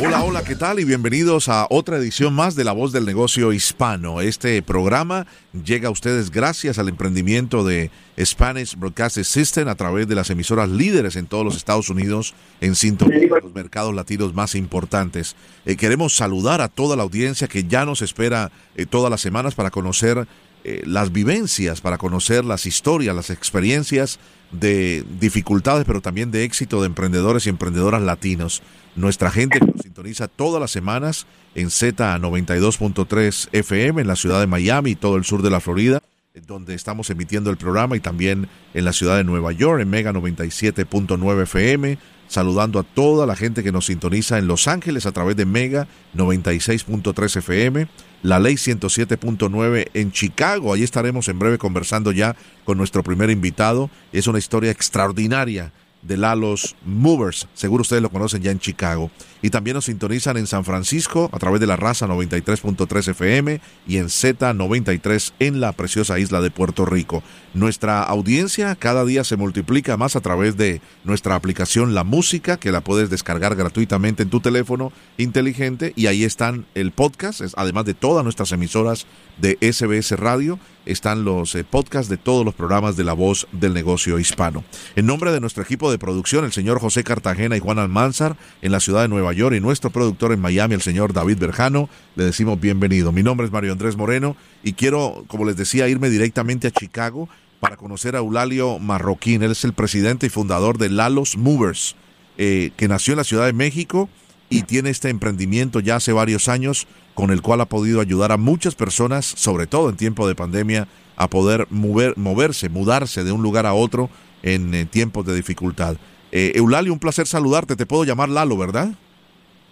[0.00, 0.80] Hola, hola, ¿qué tal?
[0.80, 4.20] Y bienvenidos a otra edición más de La Voz del Negocio Hispano.
[4.20, 10.14] Este programa llega a ustedes gracias al emprendimiento de Spanish Broadcast System a través de
[10.14, 14.54] las emisoras líderes en todos los Estados Unidos en sintonía con los mercados latinos más
[14.54, 15.36] importantes.
[15.66, 19.54] Eh, queremos saludar a toda la audiencia que ya nos espera eh, todas las semanas
[19.54, 20.26] para conocer
[20.64, 24.18] eh, las vivencias, para conocer las historias, las experiencias
[24.52, 28.62] de dificultades, pero también de éxito de emprendedores y emprendedoras latinos
[28.94, 34.46] nuestra gente que nos sintoniza todas las semanas en Z92.3 FM en la ciudad de
[34.46, 36.02] Miami y todo el sur de la Florida,
[36.46, 40.12] donde estamos emitiendo el programa y también en la ciudad de Nueva York en Mega
[40.12, 41.98] 97.9 FM.
[42.28, 45.86] Saludando a toda la gente que nos sintoniza en Los Ángeles a través de Mega
[46.16, 47.88] 96.3 FM,
[48.22, 50.72] la ley 107.9 en Chicago.
[50.72, 53.90] Ahí estaremos en breve conversando ya con nuestro primer invitado.
[54.12, 57.48] Es una historia extraordinaria de Lalos Movers.
[57.54, 59.10] Seguro ustedes lo conocen ya en Chicago.
[59.40, 63.96] Y también nos sintonizan en San Francisco a través de la raza 93.3 FM y
[63.96, 67.22] en Z93 en la preciosa isla de Puerto Rico.
[67.54, 72.72] Nuestra audiencia cada día se multiplica más a través de nuestra aplicación La Música, que
[72.72, 75.92] la puedes descargar gratuitamente en tu teléfono inteligente.
[75.96, 79.06] Y ahí están el podcast, además de todas nuestras emisoras
[79.38, 83.72] de SBS Radio están los eh, podcasts de todos los programas de La Voz del
[83.72, 84.64] Negocio Hispano.
[84.96, 88.72] En nombre de nuestro equipo de producción, el señor José Cartagena y Juan Almanzar, en
[88.72, 92.24] la ciudad de Nueva York, y nuestro productor en Miami, el señor David Berjano, le
[92.24, 93.12] decimos bienvenido.
[93.12, 97.28] Mi nombre es Mario Andrés Moreno y quiero, como les decía, irme directamente a Chicago
[97.60, 99.42] para conocer a Eulalio Marroquín.
[99.42, 101.94] Él es el presidente y fundador de Lalos Movers,
[102.38, 104.08] eh, que nació en la Ciudad de México
[104.50, 108.36] y tiene este emprendimiento ya hace varios años con el cual ha podido ayudar a
[108.36, 113.42] muchas personas, sobre todo en tiempo de pandemia, a poder mover, moverse, mudarse de un
[113.42, 114.08] lugar a otro
[114.42, 115.96] en eh, tiempos de dificultad.
[116.32, 117.76] Eh, Eulalio, un placer saludarte.
[117.76, 118.88] Te puedo llamar Lalo, ¿verdad?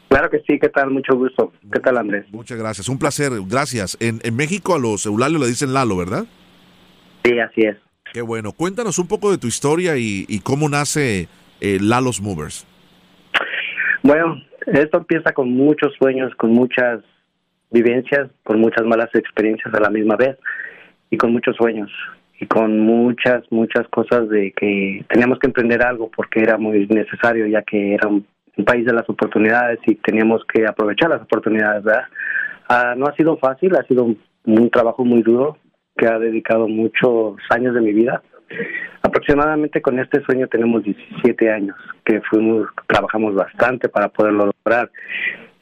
[0.08, 0.90] Claro que sí, ¿qué tal?
[0.90, 1.52] Mucho gusto.
[1.72, 2.26] ¿Qué tal, Andrés?
[2.30, 3.96] Muchas gracias, un placer, gracias.
[4.00, 6.26] En, en México a los Eulalio le dicen Lalo, ¿verdad?
[7.24, 7.76] Sí, así es.
[8.12, 8.52] Qué bueno.
[8.52, 11.28] Cuéntanos un poco de tu historia y, cómo nace
[11.60, 12.66] eh, Lalos Movers.
[14.02, 14.36] Bueno,
[14.66, 17.00] esto empieza con muchos sueños, con muchas
[17.70, 20.36] vivencias, con muchas malas experiencias a la misma vez
[21.10, 21.90] y con muchos sueños
[22.40, 27.46] y con muchas, muchas cosas de que teníamos que emprender algo porque era muy necesario
[27.46, 28.26] ya que era un,
[28.66, 32.04] país de las oportunidades y teníamos que aprovechar las oportunidades, ¿verdad?
[32.68, 34.04] Ah, no ha sido fácil, ha sido
[34.44, 35.56] un, trabajo muy duro
[35.96, 38.22] que ha dedicado muchos años de mi vida.
[39.00, 44.90] Aproximadamente con este sueño tenemos 17 años que fuimos, trabajamos bastante para poderlo lograr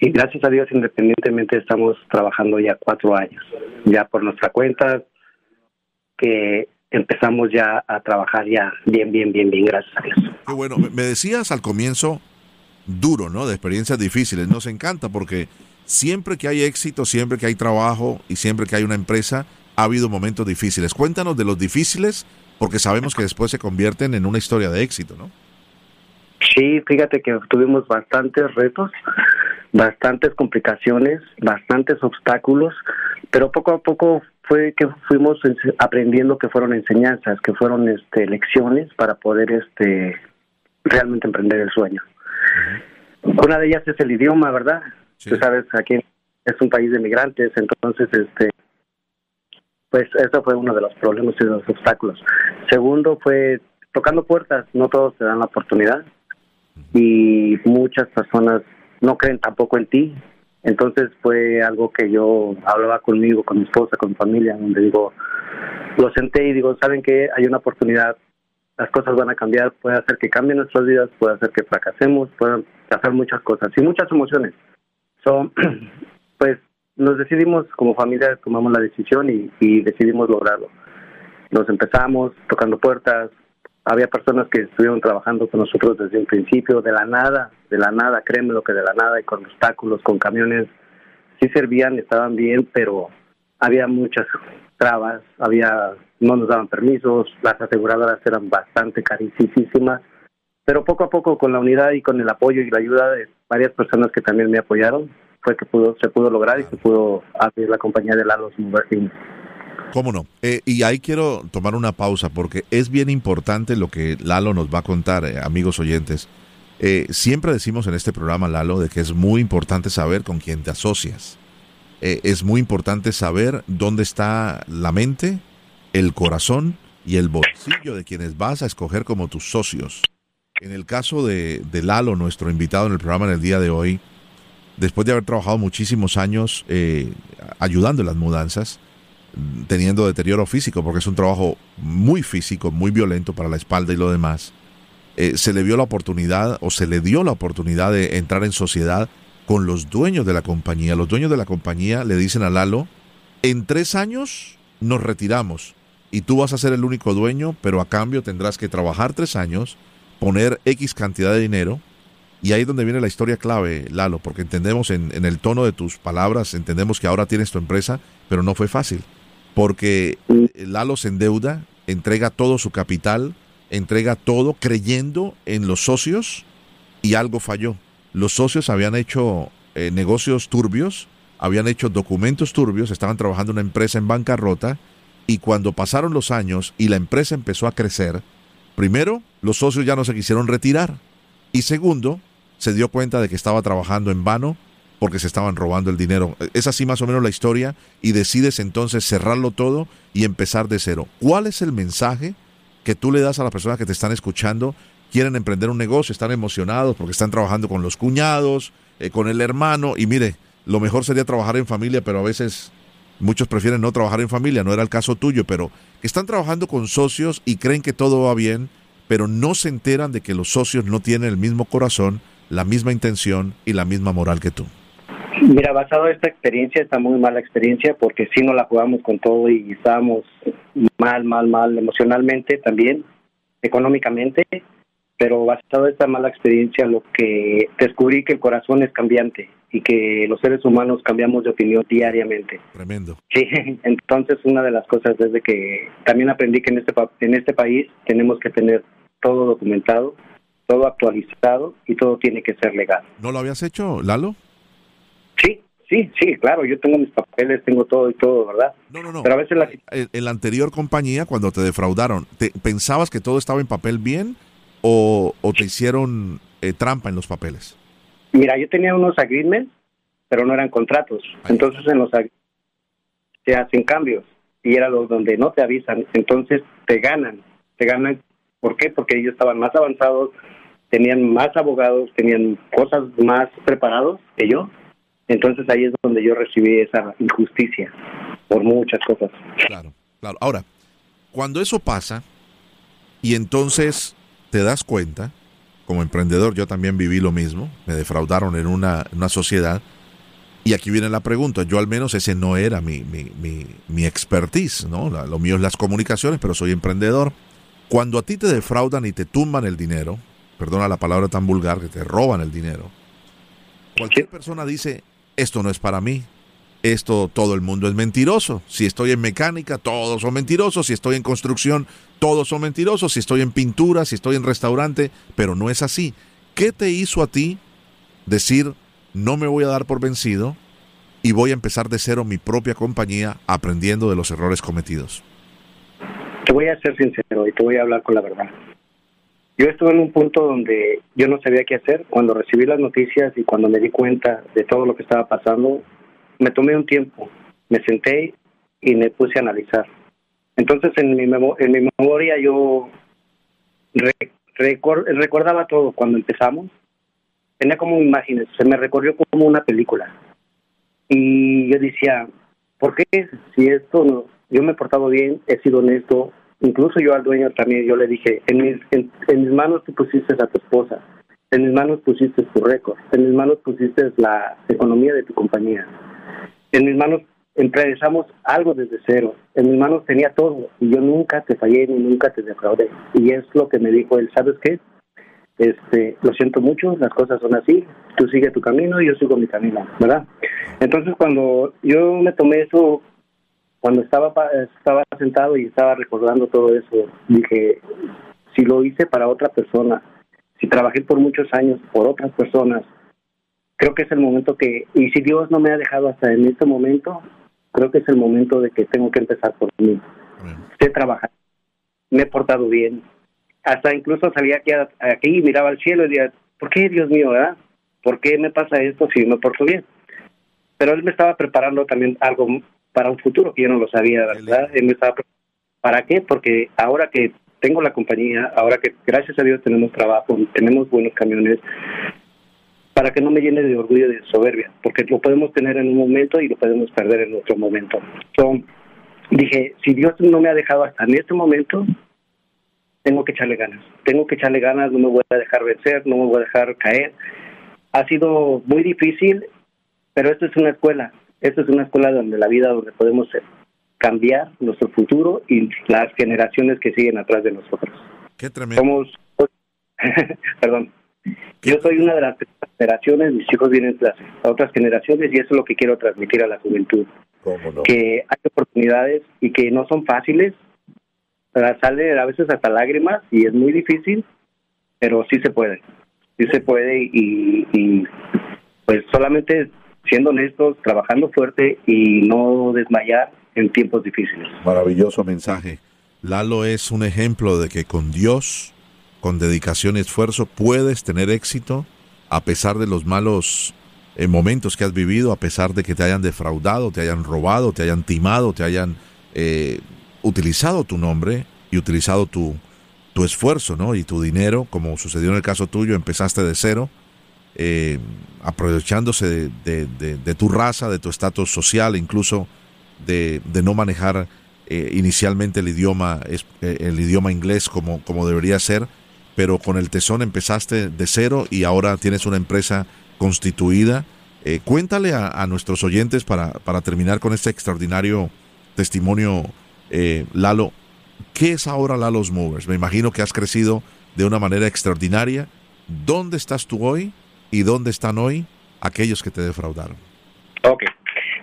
[0.00, 3.42] y gracias a Dios, independientemente, estamos trabajando ya cuatro años,
[3.84, 5.02] ya por nuestra cuenta,
[6.16, 10.18] que empezamos ya a trabajar ya bien, bien, bien, bien, gracias a Dios.
[10.46, 12.20] Qué bueno, me decías al comienzo
[12.86, 13.46] duro, ¿no?
[13.46, 14.48] De experiencias difíciles.
[14.48, 15.48] Nos encanta porque
[15.84, 19.84] siempre que hay éxito, siempre que hay trabajo y siempre que hay una empresa, ha
[19.84, 20.94] habido momentos difíciles.
[20.94, 22.26] Cuéntanos de los difíciles
[22.58, 25.30] porque sabemos que después se convierten en una historia de éxito, ¿no?
[26.54, 28.90] Sí, fíjate que tuvimos bastantes retos,
[29.78, 32.74] bastantes complicaciones, bastantes obstáculos,
[33.30, 35.38] pero poco a poco fue que fuimos
[35.78, 40.16] aprendiendo que fueron enseñanzas, que fueron este, lecciones para poder este
[40.82, 42.02] realmente emprender el sueño.
[43.22, 44.82] Una de ellas es el idioma, ¿verdad?
[45.24, 48.50] Tú sabes, aquí es un país de migrantes, entonces este
[49.90, 52.20] pues eso fue uno de los problemas y de los obstáculos.
[52.68, 53.60] Segundo fue
[53.92, 56.04] tocando puertas, no todos te dan la oportunidad
[56.92, 58.62] y muchas personas
[59.00, 60.14] no creen tampoco en ti.
[60.62, 65.12] Entonces fue algo que yo hablaba conmigo, con mi esposa, con mi familia, donde digo,
[65.96, 68.16] lo senté y digo, ¿saben que Hay una oportunidad,
[68.76, 72.28] las cosas van a cambiar, puede hacer que cambien nuestras vidas, puede hacer que fracasemos,
[72.38, 74.54] pueden hacer muchas cosas y muchas emociones.
[75.24, 75.50] So,
[76.38, 76.58] pues
[76.96, 80.68] nos decidimos como familia, tomamos la decisión y decidimos lograrlo.
[81.50, 83.30] Nos empezamos tocando puertas,
[83.90, 87.90] había personas que estuvieron trabajando con nosotros desde un principio, de la nada, de la
[87.90, 90.68] nada, créeme lo que de la nada, y con obstáculos, con camiones,
[91.40, 93.08] sí servían, estaban bien, pero
[93.58, 94.26] había muchas
[94.76, 100.02] trabas, había no nos daban permisos, las aseguradoras eran bastante carísimas,
[100.64, 103.28] pero poco a poco con la unidad y con el apoyo y la ayuda de
[103.48, 105.08] varias personas que también me apoyaron,
[105.40, 108.50] fue que pudo, se pudo lograr y se pudo abrir la compañía de Lalo
[109.92, 110.26] ¿Cómo no?
[110.42, 114.72] Eh, y ahí quiero tomar una pausa porque es bien importante lo que Lalo nos
[114.72, 116.28] va a contar, eh, amigos oyentes.
[116.78, 120.62] Eh, siempre decimos en este programa, Lalo, de que es muy importante saber con quién
[120.62, 121.38] te asocias.
[122.00, 125.40] es muy importante saber dónde está la mente,
[125.92, 130.02] el corazón y el bolsillo de quienes vas a escoger como tus socios.
[130.60, 133.70] En el caso de, de Lalo, nuestro invitado en el programa en el día de
[133.70, 133.98] hoy,
[134.76, 136.64] después de haber trabajado muchísimos años
[137.58, 138.78] ayudando en las mudanzas,
[139.66, 143.96] teniendo deterioro físico, porque es un trabajo muy físico, muy violento para la espalda y
[143.96, 144.52] lo demás,
[145.16, 148.52] eh, se le vio la oportunidad o se le dio la oportunidad de entrar en
[148.52, 149.08] sociedad
[149.46, 150.96] con los dueños de la compañía.
[150.96, 152.88] Los dueños de la compañía le dicen a Lalo,
[153.42, 155.74] en tres años nos retiramos
[156.10, 159.36] y tú vas a ser el único dueño, pero a cambio tendrás que trabajar tres
[159.36, 159.76] años,
[160.20, 161.80] poner X cantidad de dinero.
[162.40, 165.64] Y ahí es donde viene la historia clave, Lalo, porque entendemos en, en el tono
[165.64, 167.98] de tus palabras, entendemos que ahora tienes tu empresa,
[168.28, 169.02] pero no fue fácil
[169.58, 170.18] porque
[170.54, 173.34] Lalo se endeuda, entrega todo su capital,
[173.70, 176.44] entrega todo creyendo en los socios
[177.02, 177.74] y algo falló.
[178.12, 181.08] Los socios habían hecho eh, negocios turbios,
[181.40, 184.78] habían hecho documentos turbios, estaban trabajando en una empresa en bancarrota
[185.26, 188.22] y cuando pasaron los años y la empresa empezó a crecer,
[188.76, 190.98] primero, los socios ya no se quisieron retirar
[191.50, 192.20] y segundo,
[192.58, 194.56] se dio cuenta de que estaba trabajando en vano
[194.98, 196.36] porque se estaban robando el dinero.
[196.54, 200.78] Es así más o menos la historia y decides entonces cerrarlo todo y empezar de
[200.78, 201.06] cero.
[201.20, 202.34] ¿Cuál es el mensaje
[202.84, 204.74] que tú le das a las personas que te están escuchando?
[205.12, 209.40] Quieren emprender un negocio, están emocionados porque están trabajando con los cuñados, eh, con el
[209.40, 210.36] hermano y mire,
[210.66, 212.72] lo mejor sería trabajar en familia, pero a veces
[213.20, 215.70] muchos prefieren no trabajar en familia, no era el caso tuyo, pero
[216.02, 218.68] están trabajando con socios y creen que todo va bien,
[219.06, 222.92] pero no se enteran de que los socios no tienen el mismo corazón, la misma
[222.92, 224.66] intención y la misma moral que tú.
[225.42, 229.18] Mira, basado en esta experiencia, está muy mala experiencia porque si no la jugamos con
[229.18, 230.24] todo y estábamos
[230.98, 233.04] mal, mal, mal emocionalmente también,
[233.62, 234.44] económicamente,
[235.16, 239.82] pero basado en esta mala experiencia lo que descubrí que el corazón es cambiante y
[239.82, 242.60] que los seres humanos cambiamos de opinión diariamente.
[242.72, 243.18] Tremendo.
[243.32, 243.46] Sí,
[243.82, 247.52] entonces una de las cosas es de que también aprendí que en este en este
[247.52, 248.84] país tenemos que tener
[249.20, 250.14] todo documentado,
[250.66, 253.02] todo actualizado y todo tiene que ser legal.
[253.20, 254.36] ¿No lo habías hecho, Lalo?
[255.88, 258.74] Sí, sí, claro, yo tengo mis papeles, tengo todo y todo, ¿verdad?
[258.92, 259.22] No, no, no.
[259.22, 259.70] Pero a veces la...
[259.90, 264.36] En, la anterior compañía, cuando te defraudaron, ¿te, ¿pensabas que todo estaba en papel bien
[264.82, 267.78] o, te hicieron eh, trampa en los papeles?
[268.32, 269.72] Mira, yo tenía unos agreements,
[270.28, 271.22] pero no eran contratos.
[271.48, 272.10] Entonces en los
[273.46, 274.24] se hacen cambios
[274.62, 276.04] y era los donde no te avisan.
[276.12, 277.40] Entonces te ganan,
[277.78, 278.20] te ganan.
[278.60, 278.90] ¿Por qué?
[278.90, 280.32] Porque ellos estaban más avanzados,
[280.90, 284.68] tenían más abogados, tenían cosas más preparados que yo
[285.28, 287.92] entonces ahí es donde yo recibí esa injusticia
[288.48, 289.30] por muchas cosas.
[289.66, 290.38] Claro, claro.
[290.40, 290.64] Ahora,
[291.32, 292.22] cuando eso pasa
[293.20, 294.16] y entonces
[294.50, 295.30] te das cuenta,
[295.86, 299.82] como emprendedor yo también viví lo mismo, me defraudaron en una, una sociedad
[300.64, 304.04] y aquí viene la pregunta, yo al menos ese no era mi, mi, mi, mi
[304.04, 305.08] expertise, ¿no?
[305.08, 307.32] lo mío es las comunicaciones, pero soy emprendedor.
[307.88, 310.18] Cuando a ti te defraudan y te tumban el dinero,
[310.58, 312.90] perdona la palabra tan vulgar, que te roban el dinero,
[313.96, 315.02] cualquier persona dice,
[315.38, 316.24] esto no es para mí.
[316.82, 318.62] Esto todo el mundo es mentiroso.
[318.66, 320.86] Si estoy en mecánica, todos son mentirosos.
[320.86, 321.86] Si estoy en construcción,
[322.18, 323.12] todos son mentirosos.
[323.12, 326.12] Si estoy en pintura, si estoy en restaurante, pero no es así.
[326.54, 327.58] ¿Qué te hizo a ti
[328.26, 328.74] decir,
[329.14, 330.56] no me voy a dar por vencido
[331.22, 335.22] y voy a empezar de cero mi propia compañía aprendiendo de los errores cometidos?
[336.46, 338.50] Te voy a ser sincero y te voy a hablar con la verdad.
[339.58, 342.06] Yo estuve en un punto donde yo no sabía qué hacer.
[342.08, 345.82] Cuando recibí las noticias y cuando me di cuenta de todo lo que estaba pasando,
[346.38, 347.28] me tomé un tiempo,
[347.68, 348.34] me senté
[348.80, 349.84] y me puse a analizar.
[350.56, 352.88] Entonces en mi, en mi memoria yo
[354.54, 356.70] recordaba todo cuando empezamos.
[357.58, 360.14] Tenía como imágenes, se me recorrió como una película.
[361.08, 362.28] Y yo decía,
[362.78, 367.14] ¿por qué si esto no, yo me he portado bien, he sido honesto, Incluso yo
[367.14, 370.58] al dueño también, yo le dije, en mis, en, mis manos tú pusiste a tu
[370.58, 370.98] esposa,
[371.52, 375.86] en mis manos pusiste tu récord, en mis manos pusiste la economía de tu compañía,
[376.72, 377.22] en mis manos
[377.54, 381.98] empezamos algo desde cero, en mis manos tenía todo y yo nunca te fallé ni
[381.98, 382.88] nunca te defraudé.
[383.14, 384.78] Y es lo que me dijo él, ¿sabes qué?
[385.58, 387.84] Este, lo siento mucho, las cosas son así,
[388.16, 390.24] tú sigue tu camino y yo sigo mi camino, ¿verdad?
[390.80, 393.02] Entonces cuando yo me tomé eso
[393.80, 394.32] cuando estaba
[394.78, 397.80] estaba sentado y estaba recordando todo eso, dije,
[398.56, 400.02] si lo hice para otra persona,
[400.60, 402.82] si trabajé por muchos años por otras personas,
[403.76, 406.46] creo que es el momento que, y si Dios no me ha dejado hasta en
[406.46, 407.22] este momento,
[407.72, 410.00] creo que es el momento de que tengo que empezar por mí.
[410.80, 411.30] Sé trabajar,
[412.10, 413.02] me he portado bien,
[413.62, 417.30] hasta incluso salía aquí, aquí y miraba al cielo y decía, ¿por qué Dios mío,
[417.30, 417.56] verdad?
[418.02, 419.84] ¿Por qué me pasa esto si me porto bien?
[420.76, 422.46] Pero él me estaba preparando también algo
[422.92, 424.70] para un futuro que yo no lo sabía, ¿verdad?
[424.74, 425.14] Él me estaba
[425.80, 426.20] ¿Para qué?
[426.20, 431.12] Porque ahora que tengo la compañía, ahora que gracias a Dios tenemos trabajo, tenemos buenos
[431.14, 431.58] camiones,
[432.94, 435.88] para que no me llene de orgullo y de soberbia, porque lo podemos tener en
[435.88, 438.00] un momento y lo podemos perder en otro momento.
[438.36, 438.58] So,
[439.30, 441.86] dije, si Dios no me ha dejado hasta en este momento,
[443.02, 446.16] tengo que echarle ganas, tengo que echarle ganas, no me voy a dejar vencer, no
[446.16, 447.12] me voy a dejar caer.
[447.92, 449.44] Ha sido muy difícil,
[450.12, 453.28] pero esto es una escuela, esto es una escuela donde la vida, donde podemos
[453.98, 457.94] cambiar nuestro futuro y las generaciones que siguen atrás de nosotros.
[458.36, 458.82] Qué tremendo.
[458.82, 459.08] Somos,
[460.60, 460.92] perdón,
[461.62, 462.36] yo soy una de las
[462.78, 466.46] generaciones, mis hijos vienen de otras generaciones y eso es lo que quiero transmitir a
[466.46, 467.06] la juventud.
[467.84, 470.54] Que hay oportunidades y que no son fáciles,
[471.80, 474.24] sale a veces hasta lágrimas y es muy difícil,
[474.98, 475.80] pero sí se puede,
[476.36, 478.04] sí se puede y, y
[478.84, 479.70] pues solamente
[480.08, 484.46] siendo honestos, trabajando fuerte y no desmayar en tiempos difíciles.
[484.64, 485.78] Maravilloso mensaje.
[486.22, 488.74] Lalo es un ejemplo de que con Dios,
[489.20, 491.86] con dedicación y esfuerzo, puedes tener éxito
[492.28, 493.74] a pesar de los malos
[494.16, 497.72] eh, momentos que has vivido, a pesar de que te hayan defraudado, te hayan robado,
[497.72, 498.96] te hayan timado, te hayan
[499.34, 499.80] eh,
[500.22, 502.56] utilizado tu nombre y utilizado tu,
[503.12, 503.94] tu esfuerzo ¿no?
[503.94, 506.90] y tu dinero, como sucedió en el caso tuyo, empezaste de cero,
[507.54, 507.98] eh,
[508.42, 512.46] aprovechándose de, de, tu raza, de tu estatus social, incluso
[513.06, 514.28] de, no manejar
[514.66, 518.86] eh, inicialmente el idioma, eh, el idioma inglés como, como debería ser,
[519.34, 522.86] pero con el tesón empezaste de cero y ahora tienes una empresa
[523.18, 524.04] constituida.
[524.44, 528.30] Eh, cuéntale a, nuestros oyentes para, para, terminar con este extraordinario
[528.74, 529.50] testimonio,
[530.32, 530.72] Lalo,
[531.34, 532.68] ¿qué es ahora Lalo's Movers?
[532.68, 533.82] Me imagino que has crecido
[534.16, 535.48] de una manera extraordinaria.
[535.88, 537.12] ¿Dónde estás tú hoy
[537.50, 538.46] y dónde están hoy
[538.80, 539.96] aquellos que te defraudaron?
[540.64, 540.82] Ok,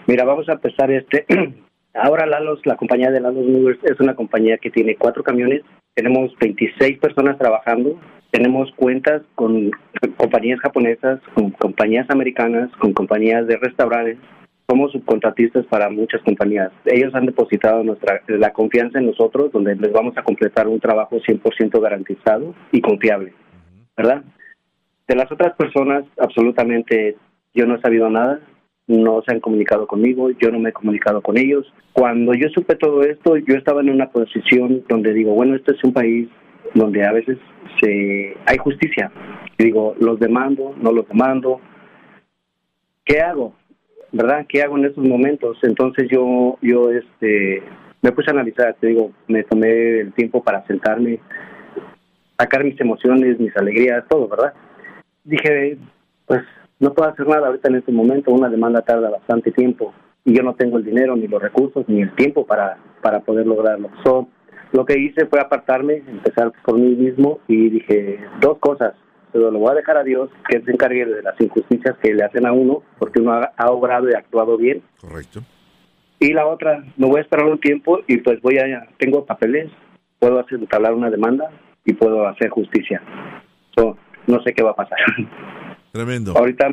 [0.07, 1.25] Mira, vamos a empezar este.
[1.95, 5.63] Ahora Lalos, la compañía de Lalos Movers es una compañía que tiene cuatro camiones.
[5.95, 7.99] Tenemos 26 personas trabajando.
[8.29, 9.71] Tenemos cuentas con
[10.17, 14.17] compañías japonesas, con compañías americanas, con compañías de restaurantes.
[14.69, 16.71] Somos subcontratistas para muchas compañías.
[16.85, 21.17] Ellos han depositado nuestra la confianza en nosotros, donde les vamos a completar un trabajo
[21.17, 23.33] 100% garantizado y confiable,
[23.95, 24.23] ¿verdad?
[25.07, 27.17] De las otras personas, absolutamente
[27.53, 28.39] yo no he sabido nada
[28.87, 31.71] no se han comunicado conmigo, yo no me he comunicado con ellos.
[31.93, 35.83] Cuando yo supe todo esto, yo estaba en una posición donde digo, bueno, este es
[35.83, 36.29] un país
[36.73, 37.37] donde a veces
[37.81, 39.11] se hay justicia.
[39.57, 41.59] digo, los demando, no los demando.
[43.03, 43.53] ¿Qué hago?
[44.11, 44.45] ¿Verdad?
[44.47, 45.57] ¿Qué hago en esos momentos?
[45.63, 47.63] Entonces yo yo este
[48.01, 51.19] me puse a analizar, te digo, me tomé el tiempo para sentarme,
[52.37, 54.53] sacar mis emociones, mis alegrías, todo, ¿verdad?
[55.25, 55.77] Dije,
[56.25, 56.41] pues
[56.79, 60.43] no puedo hacer nada ahorita en este momento, una demanda tarda bastante tiempo y yo
[60.43, 63.89] no tengo el dinero, ni los recursos, ni el tiempo para, para poder lograrlo.
[64.03, 64.27] So,
[64.71, 68.95] lo que hice fue apartarme, empezar por mí mismo y dije dos cosas.
[69.31, 72.23] Pero lo voy a dejar a Dios que se encargue de las injusticias que le
[72.23, 74.81] hacen a uno, porque uno ha, ha obrado y actuado bien.
[74.99, 75.41] Correcto.
[76.19, 79.69] Y la otra, me voy a esperar un tiempo y pues voy a, tengo papeles,
[80.19, 81.51] puedo hacer, hablar una demanda
[81.83, 83.01] y puedo hacer justicia.
[83.77, 84.97] So, no sé qué va a pasar.
[85.91, 86.33] Tremendo.
[86.35, 86.71] Ahorita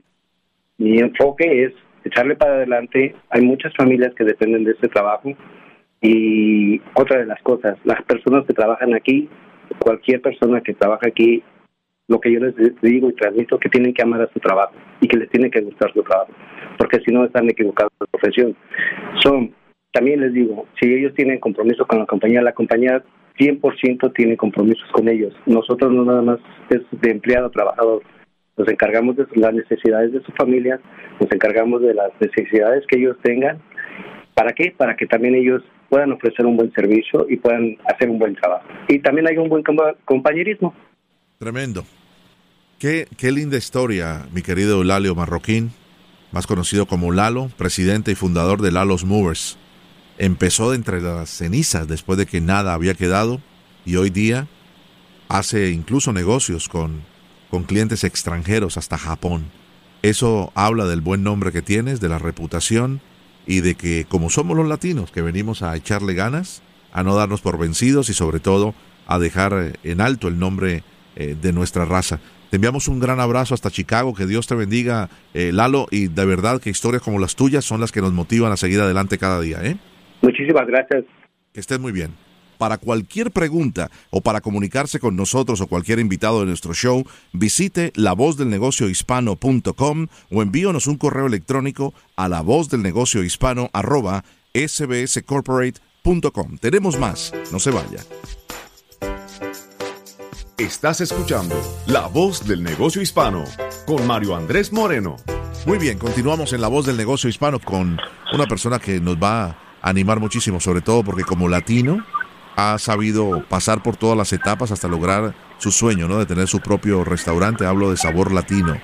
[0.78, 1.73] mi enfoque es
[2.04, 3.14] echarle para adelante.
[3.30, 5.32] Hay muchas familias que dependen de este trabajo.
[6.00, 9.28] Y otra de las cosas, las personas que trabajan aquí,
[9.78, 11.44] cualquier persona que trabaja aquí,
[12.09, 15.06] lo que yo les digo y transmito que tienen que amar a su trabajo y
[15.06, 16.32] que les tiene que gustar su trabajo,
[16.76, 18.56] porque si no están equivocados en su profesión.
[19.23, 19.54] Son,
[19.92, 23.02] también les digo, si ellos tienen compromiso con la compañía, la compañía
[23.39, 25.35] 100% tiene compromisos con ellos.
[25.47, 26.39] Nosotros no nada más
[26.71, 28.03] es de empleado trabajador
[28.57, 30.81] nos encargamos de las necesidades de su familia,
[31.21, 33.62] nos encargamos de las necesidades que ellos tengan.
[34.35, 34.75] ¿Para qué?
[34.77, 38.67] Para que también ellos puedan ofrecer un buen servicio y puedan hacer un buen trabajo.
[38.89, 39.62] Y también hay un buen
[40.05, 40.75] compañerismo.
[41.39, 41.85] Tremendo.
[42.79, 45.71] Qué, qué linda historia, mi querido Lalio Marroquín,
[46.33, 49.59] más conocido como Lalo, presidente y fundador de Lalo's Movers.
[50.19, 53.40] Empezó entre las cenizas después de que nada había quedado
[53.85, 54.47] y hoy día
[55.28, 57.02] hace incluso negocios con
[57.52, 59.45] con clientes extranjeros hasta Japón.
[60.00, 63.02] Eso habla del buen nombre que tienes, de la reputación
[63.47, 66.62] y de que como somos los latinos que venimos a echarle ganas,
[66.95, 68.75] a no darnos por vencidos y sobre todo
[69.07, 70.83] a dejar en alto el nombre
[71.14, 72.21] eh, de nuestra raza.
[72.49, 76.25] Te enviamos un gran abrazo hasta Chicago, que Dios te bendiga, eh, Lalo, y de
[76.25, 79.42] verdad que historias como las tuyas son las que nos motivan a seguir adelante cada
[79.42, 79.59] día.
[79.62, 79.76] ¿eh?
[80.33, 81.05] Muchísimas gracias.
[81.53, 82.17] Que estés muy bien.
[82.57, 87.93] Para cualquier pregunta o para comunicarse con nosotros o cualquier invitado de nuestro show, visite
[87.97, 94.25] lavozdelnegociohispano.com o envíonos un correo electrónico a lavozdelnegociohispano arroba
[94.55, 96.57] sbscorporate.com.
[96.59, 97.99] Tenemos más, no se vaya.
[100.57, 103.45] Estás escuchando La Voz del Negocio Hispano
[103.87, 105.17] con Mario Andrés Moreno.
[105.67, 107.99] Muy bien, continuamos en La Voz del Negocio Hispano con
[108.33, 112.05] una persona que nos va a animar muchísimo, sobre todo porque como latino
[112.57, 116.19] ha sabido pasar por todas las etapas hasta lograr su sueño, ¿no?
[116.19, 117.67] De tener su propio restaurante.
[117.67, 118.77] Hablo de Sabor Latino,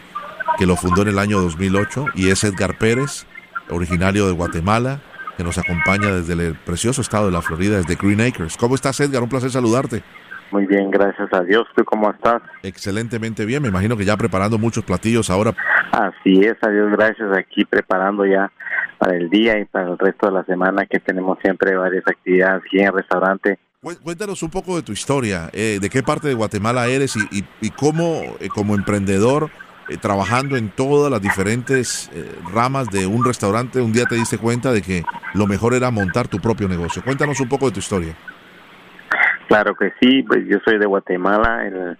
[0.58, 3.26] que lo fundó en el año 2008 y es Edgar Pérez,
[3.70, 5.00] originario de Guatemala,
[5.36, 8.56] que nos acompaña desde el precioso estado de la Florida, desde Green Acres.
[8.56, 9.22] ¿Cómo estás, Edgar?
[9.22, 10.02] Un placer saludarte.
[10.50, 11.66] Muy bien, gracias a Dios.
[11.76, 12.40] ¿Tú cómo estás?
[12.62, 13.62] Excelentemente bien.
[13.62, 15.54] Me imagino que ya preparando muchos platillos ahora.
[15.92, 17.36] Así es, a Dios gracias.
[17.36, 18.50] Aquí preparando ya
[18.98, 22.62] para el día y para el resto de la semana que tenemos siempre varias actividades
[22.64, 23.58] aquí en el restaurante.
[23.80, 27.70] Cuéntanos un poco de tu historia, eh, de qué parte de Guatemala eres y, y,
[27.70, 29.50] cómo eh, como emprendedor,
[29.88, 32.10] eh, trabajando en todas las diferentes
[32.52, 36.26] ramas de un restaurante, un día te diste cuenta de que lo mejor era montar
[36.26, 37.04] tu propio negocio.
[37.04, 38.16] Cuéntanos un poco de tu historia.
[39.46, 41.96] Claro que sí, pues yo soy de Guatemala, el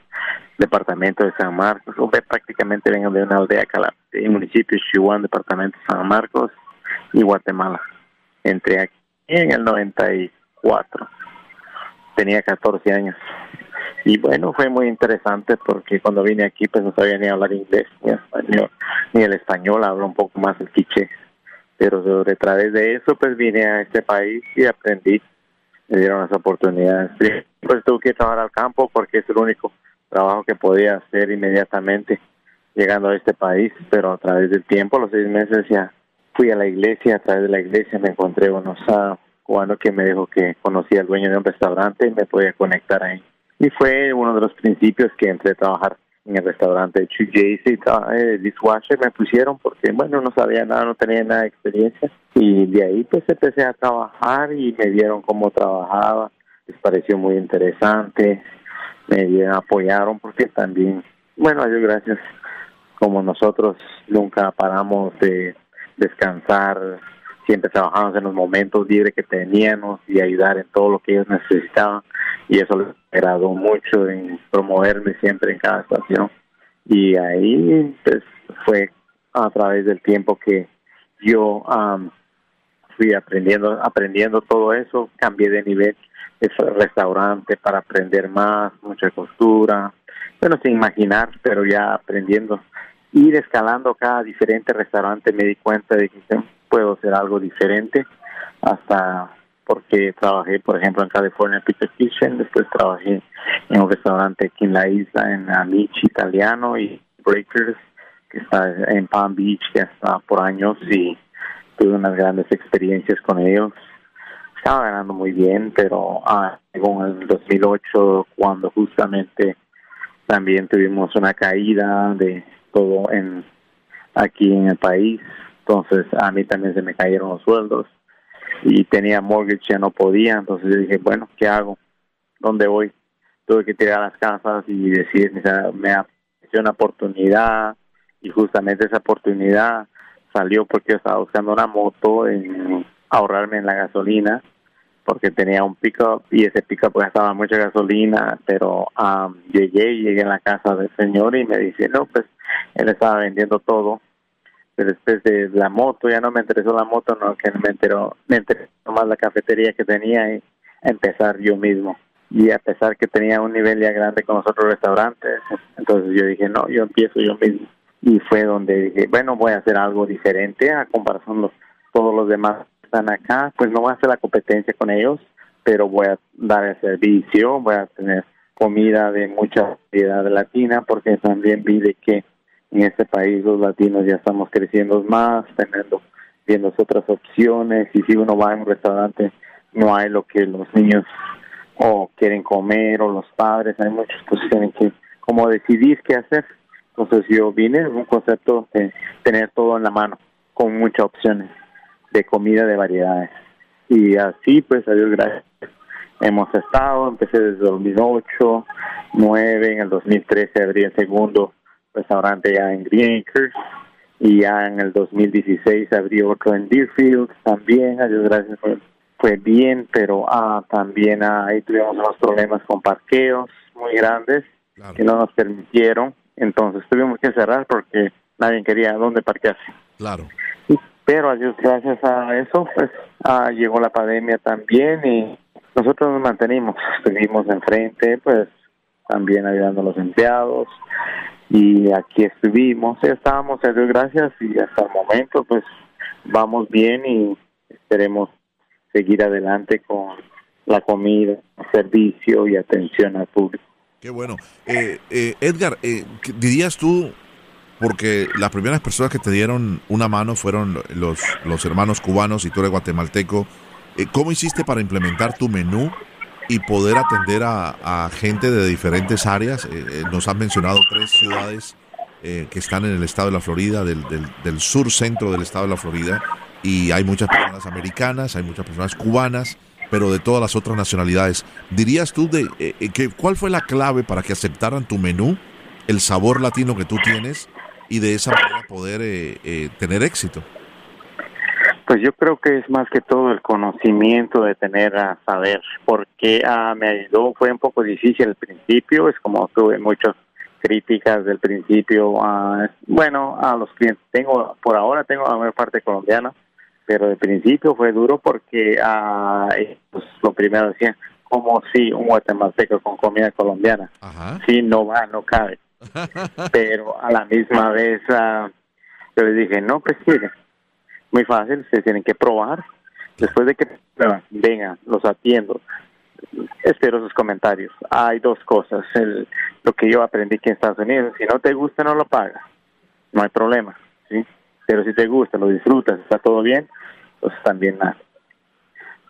[0.58, 1.94] departamento de San Marcos,
[2.28, 3.64] prácticamente vengo de una aldea,
[4.12, 6.50] el municipio de Chihuahua, departamento de San Marcos
[7.12, 7.80] y Guatemala.
[8.44, 8.94] Entré aquí
[9.26, 11.08] en el 94,
[12.16, 13.16] tenía 14 años.
[14.04, 17.86] Y bueno, fue muy interesante porque cuando vine aquí pues no sabía ni hablar inglés
[18.02, 18.70] ni español,
[19.12, 21.10] ni el español, hablo un poco más el quiche.
[21.76, 25.20] Pero sobre través de eso pues vine a este país y aprendí
[25.88, 27.10] me dieron las oportunidades.
[27.60, 29.72] Pues tuve que trabajar al campo porque es el único
[30.08, 32.20] trabajo que podía hacer inmediatamente
[32.74, 35.92] llegando a este país, pero a través del tiempo, los seis meses ya
[36.38, 38.78] fui a la iglesia, a través de la iglesia me encontré unos
[39.42, 43.02] cubanos que me dijo que conocía al dueño de un restaurante y me podía conectar
[43.02, 43.20] ahí.
[43.58, 47.80] Y fue uno de los principios que entré a trabajar en el restaurante de JC,
[48.12, 52.10] eh, dishwasher me pusieron porque, bueno, no sabía nada, no tenía nada de experiencia.
[52.34, 56.30] Y de ahí pues empecé a trabajar y me vieron cómo trabajaba,
[56.68, 58.42] les pareció muy interesante,
[59.08, 61.02] me apoyaron porque también,
[61.36, 62.18] bueno, Dios gracias,
[63.00, 65.56] como nosotros nunca paramos de
[65.98, 67.00] descansar,
[67.46, 71.28] siempre trabajamos en los momentos libres que teníamos y ayudar en todo lo que ellos
[71.28, 72.02] necesitaban.
[72.48, 76.30] Y eso les agradó mucho en promoverme siempre en cada estación.
[76.84, 78.22] Y ahí pues
[78.64, 78.90] fue
[79.32, 80.68] a través del tiempo que
[81.20, 81.62] yo
[82.96, 85.10] fui aprendiendo aprendiendo todo eso.
[85.16, 85.96] Cambié de nivel
[86.40, 89.92] de restaurante para aprender más mucha costura.
[90.40, 92.60] Bueno sin imaginar pero ya aprendiendo
[93.12, 96.20] ir escalando cada diferente restaurante me di cuenta de que
[96.68, 98.06] puedo hacer algo diferente
[98.62, 99.30] hasta
[99.64, 103.22] porque trabajé por ejemplo en California Pizza Kitchen después trabajé
[103.68, 107.76] en un restaurante aquí en la isla en Amici italiano y Breakers
[108.30, 111.16] que está en Palm Beach que está por años y
[111.76, 113.72] tuve unas grandes experiencias con ellos.
[114.56, 119.56] Estaba ganando muy bien pero ah, en el 2008 cuando justamente
[120.26, 123.44] también tuvimos una caída de todo en
[124.14, 125.20] aquí en el país
[125.68, 127.86] entonces a mí también se me cayeron los sueldos
[128.62, 131.78] y tenía mortgage, ya no podía, entonces yo dije, bueno, ¿qué hago?
[132.40, 132.90] ¿Dónde voy?
[133.46, 135.30] Tuve que tirar las casas y decir,
[135.74, 137.76] me apareció una oportunidad
[138.22, 139.86] y justamente esa oportunidad
[140.32, 144.42] salió porque estaba buscando una moto en ahorrarme en la gasolina
[145.08, 150.20] porque tenía un pickup y ese pickup pues gastaba mucha gasolina, pero um, llegué llegué
[150.22, 152.26] a la casa del señor y me dice, no, pues
[152.74, 154.02] él estaba vendiendo todo
[154.74, 158.16] pero después de la moto ya no me interesó la moto no que me enteró
[158.28, 160.42] me interesó más la cafetería que tenía y
[160.82, 161.96] empezar yo mismo.
[162.30, 165.40] Y a pesar que tenía un nivel ya grande con los otros restaurantes
[165.78, 167.66] entonces yo dije no yo empiezo yo mismo
[168.02, 171.50] y fue donde dije bueno voy a hacer algo diferente a comparación los
[171.92, 175.20] todos los demás están acá pues no voy a hacer la competencia con ellos
[175.62, 178.24] pero voy a dar el servicio voy a tener
[178.54, 182.24] comida de mucha variedad latina porque también vi de que
[182.70, 186.02] en este país los latinos ya estamos creciendo más, teniendo
[186.46, 189.30] viendo otras opciones y si uno va a un restaurante
[189.72, 191.04] no hay lo que los niños
[191.76, 196.44] o quieren comer o los padres, hay muchos pues tienen que como decidir qué hacer.
[196.96, 200.18] Entonces yo vine un concepto de tener todo en la mano,
[200.54, 201.48] con muchas opciones
[202.10, 203.30] de comida de variedades.
[203.88, 205.44] Y así pues a Dios gracias
[206.20, 208.66] hemos estado, empecé desde 2008,
[209.14, 211.52] 9, en el 2013 abrí el segundo
[211.94, 213.52] restaurante ya en Green Acres
[214.20, 218.58] y ya en el 2016 abrí otro en Deerfield también, a Dios gracias
[219.20, 224.44] fue, bien, pero ah, también ah, ahí tuvimos unos problemas con parqueos muy grandes
[224.94, 229.72] que no nos permitieron, entonces tuvimos que cerrar porque nadie quería dónde parquearse.
[229.96, 230.28] Claro.
[231.08, 232.90] Pero gracias a eso, pues
[233.24, 235.38] ah, llegó la pandemia también y
[235.74, 238.46] nosotros nos mantenimos, estuvimos enfrente, pues
[239.08, 240.68] también ayudando a los empleados
[241.48, 245.64] y aquí estuvimos, estábamos a Dios gracias y hasta el momento pues
[246.26, 247.38] vamos bien y
[247.70, 248.28] esperemos
[248.92, 250.08] seguir adelante con
[250.66, 251.38] la comida,
[251.72, 253.64] servicio y atención al público.
[253.98, 254.36] Qué bueno.
[254.66, 256.04] Eh, eh, Edgar, eh,
[256.38, 257.14] dirías tú,
[257.80, 262.50] porque las primeras personas que te dieron una mano fueron los, los hermanos cubanos y
[262.50, 263.46] tú eres guatemalteco,
[264.12, 265.90] ¿cómo hiciste para implementar tu menú
[266.48, 269.68] y poder atender a, gente de diferentes áreas?
[270.10, 271.76] nos han mencionado tres ciudades
[272.22, 274.04] que están en el estado de la Florida, del,
[274.42, 276.22] del, sur centro del estado de la Florida,
[276.62, 279.56] y hay muchas personas americanas, hay muchas personas cubanas
[279.90, 281.44] pero de todas las otras nacionalidades.
[281.70, 285.38] ¿Dirías tú de eh, eh, que cuál fue la clave para que aceptaran tu menú,
[285.86, 287.48] el sabor latino que tú tienes
[287.88, 290.42] y de esa manera poder eh, tener éxito?
[291.86, 296.42] Pues yo creo que es más que todo el conocimiento de tener a saber, porque
[296.46, 300.14] ah, me ayudó, fue un poco difícil al principio, es como tuve muchas
[300.60, 305.80] críticas del principio, a, bueno, a los clientes, tengo, por ahora tengo la mayor parte
[305.80, 306.34] colombiana,
[306.84, 309.48] pero de principio fue duro porque ah,
[309.90, 313.90] pues, lo primero decía como si un guatemalteco con comida colombiana,
[314.46, 315.58] sí, no va, no cabe.
[316.52, 318.50] Pero a la misma vez ah,
[319.16, 320.12] yo les dije, no, pues sí,
[321.10, 322.64] muy fácil, se tienen que probar.
[323.16, 323.66] Después de que
[324.30, 325.60] vengan, los atiendo.
[326.62, 327.72] Espero sus comentarios.
[327.90, 328.84] Hay dos cosas.
[328.94, 329.26] El,
[329.64, 332.42] lo que yo aprendí aquí en Estados Unidos, si no te gusta, no lo pagas.
[333.12, 333.76] No hay problema.
[334.08, 334.24] ¿sí?
[334.66, 336.68] Pero si te gusta, lo disfrutas, está todo bien,
[337.20, 337.96] pues también nada.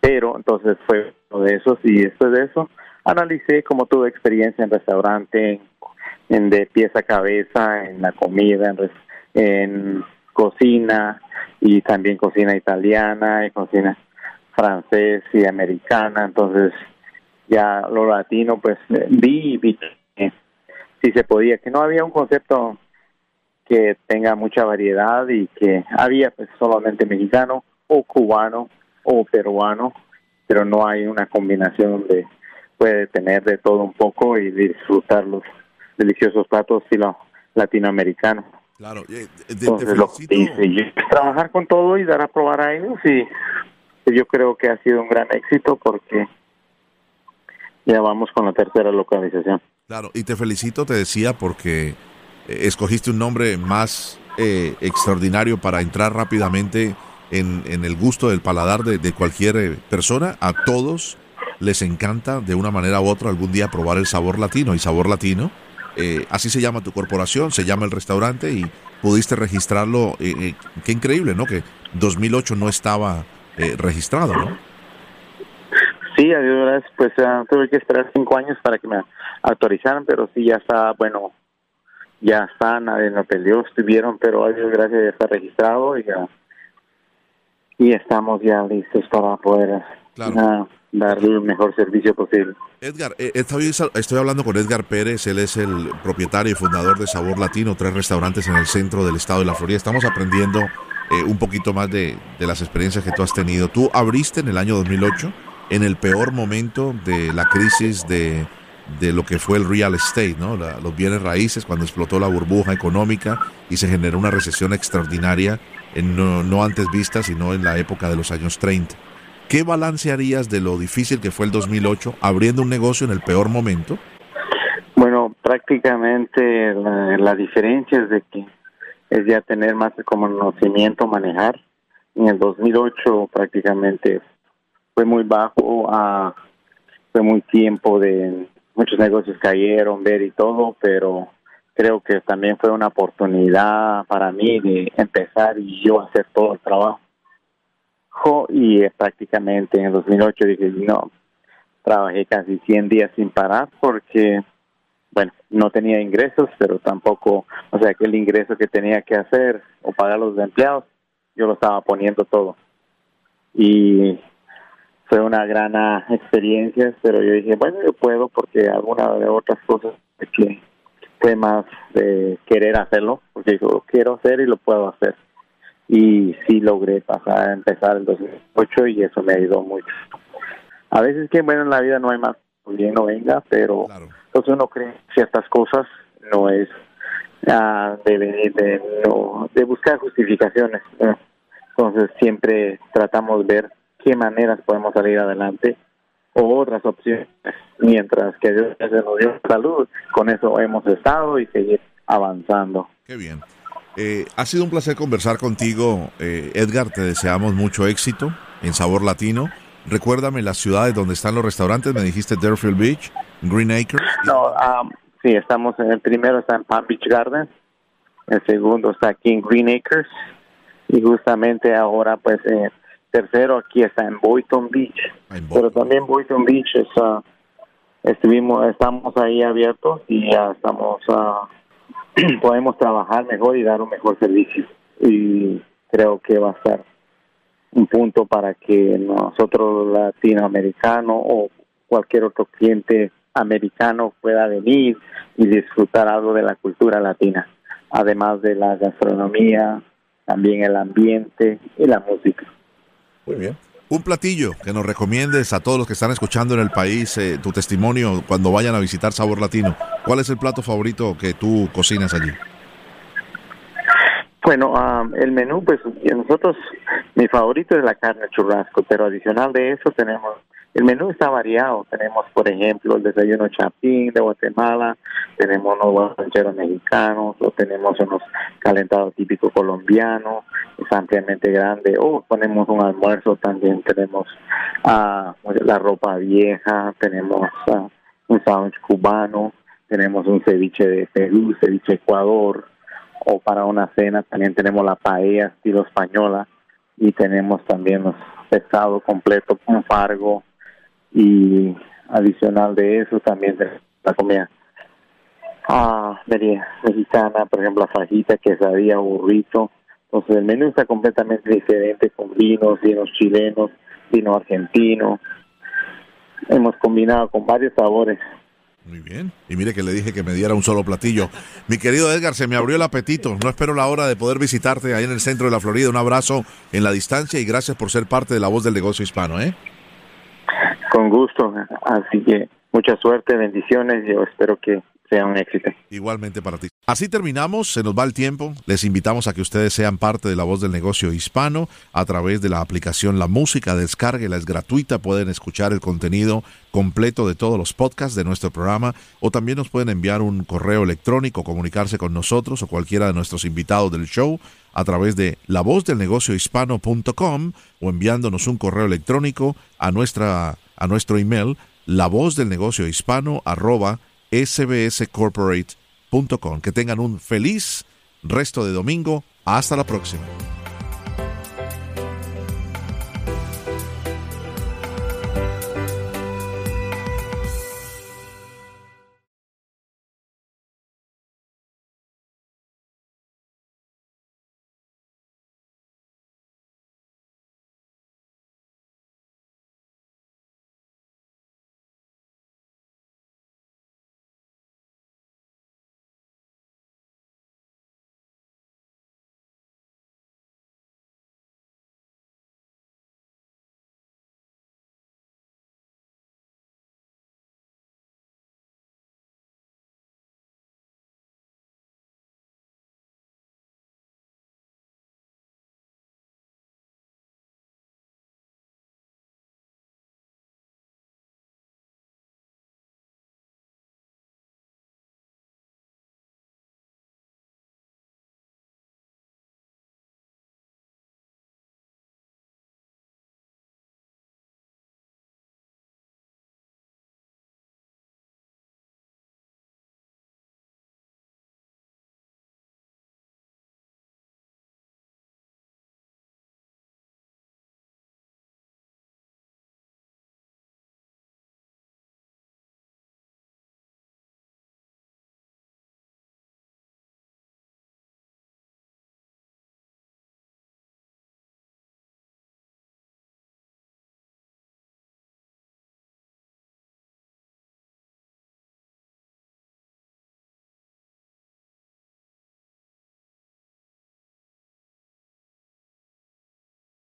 [0.01, 2.71] Pero entonces fue uno de esos y después de eso
[3.05, 5.61] analicé como tuve experiencia en restaurante,
[6.29, 8.75] en, de pieza a cabeza, en la comida,
[9.35, 11.21] en, cocina
[11.61, 13.97] y también cocina italiana y cocina
[14.55, 16.25] francés y americana.
[16.25, 16.73] Entonces
[17.49, 19.77] ya lo latino pues eh, vi vi
[21.03, 22.77] si se podía, que no había un concepto
[23.65, 28.69] que tenga mucha variedad y que había pues solamente mexicano o cubano
[29.05, 29.93] o peruano,
[30.47, 32.27] pero no hay una combinación donde
[32.77, 35.43] puede tener de todo un poco y disfrutar los
[35.99, 37.17] deliciosos platos estilo
[37.55, 38.45] latinoamericano.
[38.77, 39.27] Claro, eh,
[41.11, 43.27] trabajar con todo y dar a probar a ellos y
[44.15, 46.29] yo creo que ha sido un gran éxito porque
[47.85, 49.61] ya vamos con la tercera localización.
[49.87, 51.95] Claro, y te felicito, te decía, porque eh,
[52.47, 56.95] escogiste un nombre más eh, extraordinario para entrar rápidamente
[57.31, 60.37] en, el gusto del paladar de, cualquier eh, persona.
[60.41, 61.17] A todos
[61.61, 64.75] les encanta de una manera u otra algún día probar el sabor latino.
[64.75, 65.51] Y sabor latino,
[65.97, 68.65] eh, así se llama tu corporación, se llama el restaurante y
[69.03, 70.15] pudiste registrarlo.
[70.21, 71.47] Eh, qué increíble, ¿no?
[71.47, 71.63] Que
[71.95, 73.25] 2008 no estaba
[73.77, 74.57] registrado, ¿no?
[76.17, 76.93] Sí, adiós, gracias.
[76.97, 77.13] Pues
[77.51, 79.03] tuve que esperar cinco años para que me
[79.43, 81.33] autorizaran, pero sí, ya está, bueno,
[82.21, 86.29] ya está, nadie me peleó, estuvieron, pero adiós, gracias, ya está registrado y ya
[87.79, 89.83] y estamos ya listos para poder
[90.21, 92.55] ah, dar el mejor servicio posible.
[92.81, 97.37] Edgar, eh, estoy, hablando con Edgar Pérez, él es el propietario y fundador de Sabor
[97.37, 99.77] Latino, tres restaurantes en el centro del estado de la Florida.
[99.77, 103.67] Estamos aprendiendo eh, un poquito más de, las experiencias que tú has tenido.
[103.67, 105.33] Tú abriste en el año 2008,
[105.71, 108.47] en el peor momento de la crisis de,
[109.01, 110.57] lo que fue el real estate, ¿no?
[110.57, 115.59] los bienes raíces, cuando explotó la burbuja económica y se generó una recesión extraordinaria
[115.97, 119.08] no, antes vista, sino en la época de los años 30.
[119.49, 123.21] ¿Qué balance harías de lo difícil que fue el 2008 abriendo un negocio en el
[123.21, 123.97] peor momento?
[124.95, 128.47] Bueno, prácticamente la, diferencia es de que
[129.09, 131.59] es ya tener más conocimiento, manejar.
[132.15, 134.21] En el 2008 prácticamente
[134.95, 136.35] fue muy bajo, ah,
[137.13, 141.29] fue muy tiempo de muchos negocios cayeron, ver y todo, pero
[141.73, 146.59] creo que también fue una oportunidad para mí de empezar y yo hacer todo el
[146.59, 147.01] trabajo.
[148.49, 151.11] Y eh, prácticamente en el 2008 dije, no,
[151.83, 154.43] trabajé casi 100 días sin parar porque,
[155.11, 159.63] bueno, no tenía ingresos, pero tampoco, o sea, que el ingreso que tenía que hacer
[159.83, 160.85] o pagar los empleados,
[161.37, 162.57] yo lo estaba poniendo todo.
[163.55, 164.19] Y
[165.07, 165.73] fue una gran
[166.11, 169.95] experiencia, pero yo dije, bueno, yo puedo porque alguna de otras cosas
[170.33, 170.61] que
[171.21, 175.15] fue más de querer hacerlo, porque yo lo quiero hacer y lo puedo hacer.
[175.89, 179.87] Y sí logré pasar a empezar el 2008 y eso me ayudó mucho.
[180.91, 183.87] A veces que, bueno, en la vida no hay más, bien no venga, pero
[184.27, 185.87] entonces uno cree ciertas cosas,
[186.31, 186.69] no es
[187.47, 190.83] uh, de, de, no, de buscar justificaciones.
[191.71, 195.77] Entonces siempre tratamos de ver qué maneras podemos salir adelante
[196.35, 197.29] o otras opciones,
[197.79, 202.89] mientras que Dios nos dio salud, con eso hemos estado y seguir avanzando.
[203.07, 203.41] Qué bien.
[204.01, 206.91] Eh, ha sido un placer conversar contigo, eh, Edgar.
[206.91, 208.33] Te deseamos mucho éxito
[208.63, 209.49] en Sabor Latino.
[209.87, 211.93] Recuérdame las ciudades donde están los restaurantes.
[211.93, 214.01] Me dijiste Deerfield Beach, Green Acres.
[214.25, 217.51] No, um, sí, estamos en el primero está en Palm Beach Gardens,
[218.29, 220.07] el segundo está aquí en Green Acres
[220.87, 222.71] y justamente ahora pues eh,
[223.11, 224.99] tercero aquí está en Boynton Beach.
[225.53, 227.21] Pero también Boynton Beach es, uh,
[228.05, 231.49] estuvimos, estamos ahí abiertos y ya estamos, uh,
[232.43, 234.67] podemos trabajar mejor y dar un mejor servicio.
[235.01, 236.81] Y creo que va a ser
[237.73, 241.49] un punto para que nosotros latinoamericanos o
[241.87, 244.99] cualquier otro cliente americano pueda venir
[245.37, 247.49] y disfrutar algo de la cultura latina,
[247.91, 249.83] además de la gastronomía,
[250.25, 252.47] también el ambiente y la música.
[253.27, 253.57] Muy bien.
[253.91, 257.39] Un platillo que nos recomiendes a todos los que están escuchando en el país, eh,
[257.43, 259.75] tu testimonio cuando vayan a visitar Sabor Latino.
[260.09, 262.33] ¿Cuál es el plato favorito que tú cocinas allí?
[264.43, 264.73] Bueno,
[265.15, 266.57] el menú, pues nosotros,
[267.15, 270.39] mi favorito es la carne churrasco, pero adicional de eso tenemos
[270.73, 271.87] el menú está variado.
[271.91, 274.97] Tenemos, por ejemplo, el desayuno chapín de Guatemala,
[275.37, 278.23] tenemos unos rancheros mexicanos, o tenemos unos
[278.61, 280.45] calentados típicos colombianos,
[280.79, 281.97] es ampliamente grande.
[281.99, 284.27] O ponemos un almuerzo también, tenemos
[284.85, 285.33] uh,
[285.65, 287.89] la ropa vieja, tenemos uh,
[288.29, 289.53] un sándwich cubano,
[289.89, 292.67] tenemos un ceviche de Perú, ceviche Ecuador,
[293.25, 296.47] o para una cena también tenemos la paella estilo española
[296.97, 298.15] y tenemos también los
[298.49, 300.43] pescados completos con fargo,
[301.13, 301.75] y
[302.09, 303.57] adicional de eso también
[304.05, 304.51] la comida
[305.69, 309.71] ah, mexicana, por ejemplo la fajita, quesadilla, burrito.
[310.05, 313.71] Entonces el menú está completamente diferente con vinos, vinos chilenos,
[314.11, 315.21] vino argentino.
[316.49, 318.19] Hemos combinado con varios sabores.
[318.89, 319.33] Muy bien.
[319.51, 321.29] Y mire que le dije que me diera un solo platillo.
[321.69, 323.37] Mi querido Edgar, se me abrió el apetito.
[323.43, 325.91] No espero la hora de poder visitarte ahí en el centro de la Florida.
[325.91, 329.03] Un abrazo en la distancia y gracias por ser parte de la voz del negocio
[329.03, 329.55] hispano, ¿eh?
[330.91, 335.71] Con gusto, así que mucha suerte, bendiciones, yo espero que sea un éxito.
[335.91, 336.69] Igualmente para ti.
[336.87, 338.55] Así terminamos, se nos va el tiempo.
[338.67, 342.41] Les invitamos a que ustedes sean parte de la voz del negocio hispano a través
[342.41, 343.75] de la aplicación La Música.
[343.75, 344.99] Descárguela, es gratuita.
[344.99, 349.71] Pueden escuchar el contenido completo de todos los podcasts de nuestro programa o también nos
[349.71, 354.39] pueden enviar un correo electrónico, comunicarse con nosotros o cualquiera de nuestros invitados del show
[354.75, 360.59] a través de la voz del negocio hispano.com o enviándonos un correo electrónico a nuestra
[360.77, 361.57] a nuestro email
[361.89, 363.99] la voz del negocio hispano arroba
[364.31, 366.61] sbscorporate.com.
[366.61, 367.85] Que tengan un feliz
[368.23, 369.25] resto de domingo.
[369.45, 370.23] Hasta la próxima.